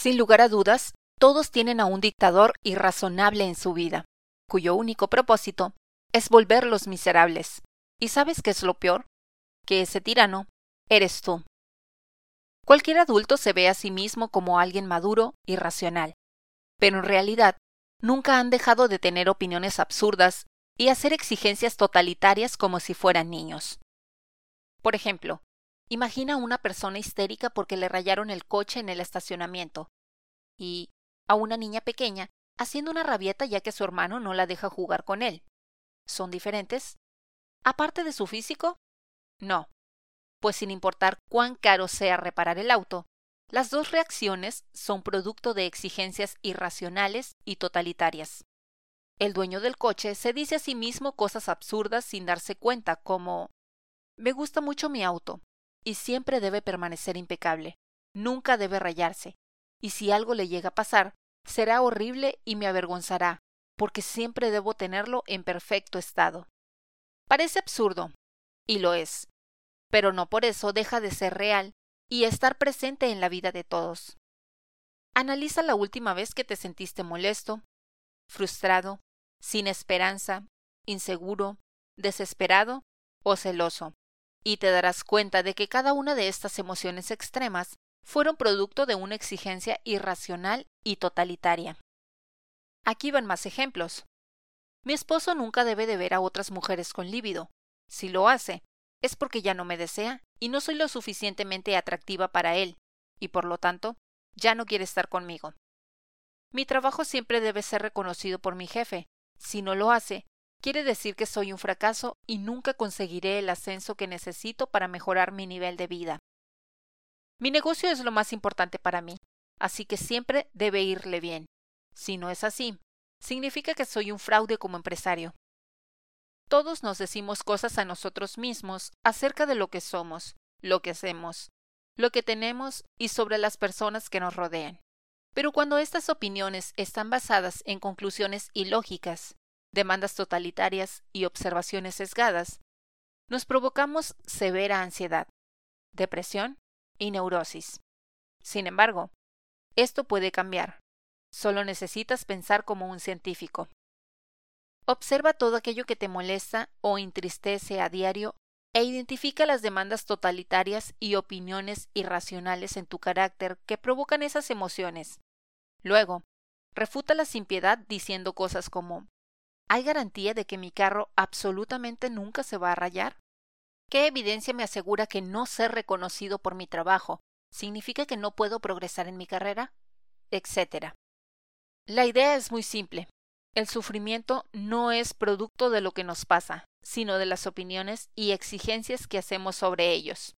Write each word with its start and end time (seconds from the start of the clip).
Sin 0.00 0.16
lugar 0.16 0.40
a 0.40 0.48
dudas, 0.48 0.94
todos 1.18 1.50
tienen 1.50 1.78
a 1.78 1.84
un 1.84 2.00
dictador 2.00 2.54
irrazonable 2.62 3.44
en 3.44 3.54
su 3.54 3.74
vida, 3.74 4.06
cuyo 4.48 4.74
único 4.74 5.08
propósito 5.08 5.74
es 6.14 6.30
volverlos 6.30 6.86
miserables. 6.86 7.60
¿Y 8.00 8.08
sabes 8.08 8.40
qué 8.40 8.48
es 8.48 8.62
lo 8.62 8.78
peor? 8.78 9.04
Que 9.66 9.82
ese 9.82 10.00
tirano 10.00 10.46
eres 10.88 11.20
tú. 11.20 11.44
Cualquier 12.64 12.96
adulto 12.96 13.36
se 13.36 13.52
ve 13.52 13.68
a 13.68 13.74
sí 13.74 13.90
mismo 13.90 14.30
como 14.30 14.58
alguien 14.58 14.86
maduro 14.86 15.34
y 15.46 15.56
racional, 15.56 16.14
pero 16.78 17.00
en 17.00 17.04
realidad 17.04 17.58
nunca 18.00 18.38
han 18.38 18.48
dejado 18.48 18.88
de 18.88 18.98
tener 18.98 19.28
opiniones 19.28 19.78
absurdas 19.78 20.46
y 20.78 20.88
hacer 20.88 21.12
exigencias 21.12 21.76
totalitarias 21.76 22.56
como 22.56 22.80
si 22.80 22.94
fueran 22.94 23.28
niños. 23.28 23.80
Por 24.80 24.94
ejemplo, 24.94 25.42
imagina 25.90 26.34
a 26.34 26.38
una 26.38 26.58
persona 26.58 26.98
histérica 26.98 27.50
porque 27.50 27.76
le 27.76 27.88
rayaron 27.88 28.30
el 28.30 28.46
coche 28.46 28.80
en 28.80 28.88
el 28.88 29.00
estacionamiento 29.00 29.88
y 30.58 30.88
a 31.28 31.34
una 31.34 31.56
niña 31.56 31.80
pequeña 31.80 32.30
haciendo 32.58 32.90
una 32.90 33.02
rabieta 33.02 33.44
ya 33.44 33.60
que 33.60 33.72
su 33.72 33.84
hermano 33.84 34.20
no 34.20 34.34
la 34.34 34.46
deja 34.46 34.70
jugar 34.70 35.04
con 35.04 35.22
él. 35.22 35.42
¿Son 36.06 36.30
diferentes? 36.30 36.96
Aparte 37.64 38.04
de 38.04 38.12
su 38.12 38.26
físico? 38.26 38.78
No 39.40 39.68
pues 40.40 40.56
sin 40.56 40.70
importar 40.70 41.18
cuán 41.28 41.54
caro 41.54 41.86
sea 41.86 42.16
reparar 42.16 42.58
el 42.58 42.70
auto, 42.70 43.06
las 43.50 43.70
dos 43.70 43.90
reacciones 43.90 44.64
son 44.72 45.02
producto 45.02 45.54
de 45.54 45.66
exigencias 45.66 46.36
irracionales 46.42 47.36
y 47.44 47.56
totalitarias. 47.56 48.44
El 49.18 49.34
dueño 49.34 49.60
del 49.60 49.76
coche 49.76 50.14
se 50.14 50.32
dice 50.32 50.56
a 50.56 50.58
sí 50.58 50.74
mismo 50.74 51.14
cosas 51.14 51.48
absurdas 51.48 52.04
sin 52.04 52.26
darse 52.26 52.56
cuenta, 52.56 52.96
como 52.96 53.50
Me 54.16 54.32
gusta 54.32 54.60
mucho 54.60 54.88
mi 54.88 55.04
auto, 55.04 55.40
y 55.84 55.94
siempre 55.94 56.40
debe 56.40 56.62
permanecer 56.62 57.16
impecable, 57.16 57.76
nunca 58.14 58.56
debe 58.56 58.78
rayarse, 58.78 59.34
y 59.80 59.90
si 59.90 60.10
algo 60.10 60.34
le 60.34 60.48
llega 60.48 60.70
a 60.70 60.74
pasar, 60.74 61.14
será 61.46 61.82
horrible 61.82 62.38
y 62.44 62.56
me 62.56 62.66
avergonzará, 62.66 63.40
porque 63.76 64.02
siempre 64.02 64.50
debo 64.50 64.74
tenerlo 64.74 65.22
en 65.26 65.42
perfecto 65.42 65.98
estado. 65.98 66.46
Parece 67.26 67.58
absurdo, 67.58 68.12
y 68.66 68.78
lo 68.78 68.94
es, 68.94 69.28
pero 69.90 70.12
no 70.12 70.28
por 70.28 70.44
eso 70.44 70.72
deja 70.72 71.00
de 71.00 71.10
ser 71.10 71.34
real 71.34 71.72
y 72.08 72.24
estar 72.24 72.58
presente 72.58 73.10
en 73.10 73.20
la 73.20 73.28
vida 73.28 73.52
de 73.52 73.64
todos. 73.64 74.18
Analiza 75.14 75.62
la 75.62 75.74
última 75.74 76.14
vez 76.14 76.34
que 76.34 76.44
te 76.44 76.56
sentiste 76.56 77.02
molesto, 77.02 77.62
frustrado, 78.28 79.00
sin 79.40 79.66
esperanza, 79.66 80.46
inseguro, 80.86 81.58
desesperado 81.96 82.82
o 83.24 83.36
celoso, 83.36 83.94
y 84.44 84.56
te 84.56 84.70
darás 84.70 85.04
cuenta 85.04 85.42
de 85.42 85.54
que 85.54 85.68
cada 85.68 85.92
una 85.92 86.14
de 86.14 86.28
estas 86.28 86.58
emociones 86.58 87.10
extremas 87.10 87.76
fueron 88.04 88.36
producto 88.36 88.86
de 88.86 88.94
una 88.94 89.14
exigencia 89.14 89.80
irracional 89.84 90.66
y 90.84 90.96
totalitaria. 90.96 91.76
Aquí 92.84 93.10
van 93.10 93.26
más 93.26 93.46
ejemplos. 93.46 94.04
Mi 94.84 94.94
esposo 94.94 95.34
nunca 95.34 95.64
debe 95.64 95.86
de 95.86 95.96
ver 95.96 96.14
a 96.14 96.20
otras 96.20 96.50
mujeres 96.50 96.92
con 96.92 97.10
líbido. 97.10 97.50
Si 97.88 98.08
lo 98.08 98.28
hace, 98.28 98.62
es 99.02 99.16
porque 99.16 99.42
ya 99.42 99.54
no 99.54 99.64
me 99.64 99.76
desea 99.76 100.22
y 100.38 100.48
no 100.48 100.60
soy 100.60 100.74
lo 100.74 100.88
suficientemente 100.88 101.76
atractiva 101.76 102.28
para 102.28 102.56
él, 102.56 102.78
y 103.18 103.28
por 103.28 103.44
lo 103.44 103.58
tanto, 103.58 103.96
ya 104.34 104.54
no 104.54 104.64
quiere 104.64 104.84
estar 104.84 105.08
conmigo. 105.08 105.54
Mi 106.52 106.64
trabajo 106.64 107.04
siempre 107.04 107.40
debe 107.40 107.62
ser 107.62 107.82
reconocido 107.82 108.38
por 108.38 108.54
mi 108.54 108.66
jefe. 108.66 109.06
Si 109.38 109.62
no 109.62 109.74
lo 109.74 109.90
hace, 109.90 110.24
quiere 110.60 110.84
decir 110.84 111.16
que 111.16 111.26
soy 111.26 111.52
un 111.52 111.58
fracaso 111.58 112.16
y 112.26 112.38
nunca 112.38 112.74
conseguiré 112.74 113.38
el 113.38 113.48
ascenso 113.48 113.94
que 113.94 114.06
necesito 114.06 114.66
para 114.66 114.88
mejorar 114.88 115.32
mi 115.32 115.46
nivel 115.46 115.76
de 115.76 115.86
vida. 115.86 116.18
Mi 117.38 117.50
negocio 117.50 117.90
es 117.90 118.00
lo 118.00 118.10
más 118.10 118.32
importante 118.32 118.78
para 118.78 119.00
mí, 119.00 119.16
así 119.58 119.84
que 119.84 119.96
siempre 119.96 120.50
debe 120.52 120.82
irle 120.82 121.20
bien. 121.20 121.46
Si 121.94 122.18
no 122.18 122.30
es 122.30 122.44
así, 122.44 122.78
significa 123.20 123.74
que 123.74 123.84
soy 123.84 124.12
un 124.12 124.18
fraude 124.18 124.58
como 124.58 124.76
empresario. 124.76 125.34
Todos 126.48 126.82
nos 126.82 126.98
decimos 126.98 127.42
cosas 127.42 127.78
a 127.78 127.84
nosotros 127.84 128.36
mismos 128.36 128.92
acerca 129.04 129.46
de 129.46 129.54
lo 129.54 129.68
que 129.68 129.80
somos, 129.80 130.36
lo 130.60 130.82
que 130.82 130.90
hacemos, 130.90 131.50
lo 131.96 132.10
que 132.10 132.22
tenemos 132.22 132.84
y 132.98 133.08
sobre 133.08 133.38
las 133.38 133.56
personas 133.56 134.10
que 134.10 134.20
nos 134.20 134.34
rodean. 134.34 134.80
Pero 135.32 135.52
cuando 135.52 135.78
estas 135.78 136.08
opiniones 136.08 136.72
están 136.76 137.08
basadas 137.08 137.62
en 137.66 137.78
conclusiones 137.78 138.50
ilógicas, 138.52 139.36
demandas 139.72 140.14
totalitarias 140.14 141.02
y 141.12 141.24
observaciones 141.24 141.94
sesgadas, 141.94 142.60
nos 143.28 143.44
provocamos 143.44 144.16
severa 144.26 144.82
ansiedad, 144.82 145.28
depresión 145.94 146.58
y 146.98 147.10
neurosis. 147.10 147.80
Sin 148.42 148.66
embargo, 148.66 149.10
esto 149.76 150.04
puede 150.04 150.32
cambiar. 150.32 150.80
Solo 151.32 151.64
necesitas 151.64 152.24
pensar 152.24 152.64
como 152.64 152.88
un 152.88 152.98
científico. 152.98 153.68
Observa 154.86 155.32
todo 155.32 155.56
aquello 155.56 155.84
que 155.84 155.94
te 155.94 156.08
molesta 156.08 156.68
o 156.80 156.98
entristece 156.98 157.80
a 157.80 157.88
diario 157.88 158.34
e 158.74 158.82
identifica 158.82 159.46
las 159.46 159.62
demandas 159.62 160.04
totalitarias 160.04 160.94
y 160.98 161.14
opiniones 161.14 161.88
irracionales 161.94 162.76
en 162.76 162.86
tu 162.86 162.98
carácter 162.98 163.58
que 163.66 163.78
provocan 163.78 164.22
esas 164.22 164.50
emociones. 164.50 165.20
Luego, 165.82 166.22
refútalas 166.74 167.28
sin 167.28 167.44
piedad 167.44 167.78
diciendo 167.88 168.32
cosas 168.32 168.70
como 168.70 169.06
¿Hay 169.70 169.84
garantía 169.84 170.34
de 170.34 170.46
que 170.46 170.58
mi 170.58 170.72
carro 170.72 171.10
absolutamente 171.14 172.10
nunca 172.10 172.42
se 172.42 172.58
va 172.58 172.72
a 172.72 172.74
rayar? 172.74 173.16
¿Qué 173.88 174.08
evidencia 174.08 174.52
me 174.52 174.64
asegura 174.64 175.06
que 175.06 175.22
no 175.22 175.46
ser 175.46 175.70
reconocido 175.70 176.40
por 176.40 176.56
mi 176.56 176.66
trabajo 176.66 177.20
significa 177.52 178.04
que 178.04 178.16
no 178.16 178.34
puedo 178.34 178.58
progresar 178.58 179.06
en 179.06 179.16
mi 179.16 179.26
carrera? 179.26 179.72
etcétera. 180.32 180.94
La 181.86 182.06
idea 182.06 182.36
es 182.36 182.52
muy 182.52 182.62
simple. 182.62 183.08
El 183.54 183.66
sufrimiento 183.66 184.46
no 184.52 184.92
es 184.92 185.12
producto 185.12 185.70
de 185.70 185.80
lo 185.80 185.92
que 185.92 186.04
nos 186.04 186.24
pasa, 186.24 186.64
sino 186.84 187.18
de 187.18 187.26
las 187.26 187.46
opiniones 187.46 188.10
y 188.14 188.30
exigencias 188.30 189.06
que 189.06 189.18
hacemos 189.18 189.56
sobre 189.56 189.90
ellos. 189.92 190.34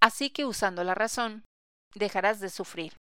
Así 0.00 0.30
que 0.30 0.44
usando 0.44 0.84
la 0.84 0.94
razón, 0.94 1.44
dejarás 1.94 2.38
de 2.40 2.50
sufrir. 2.50 2.94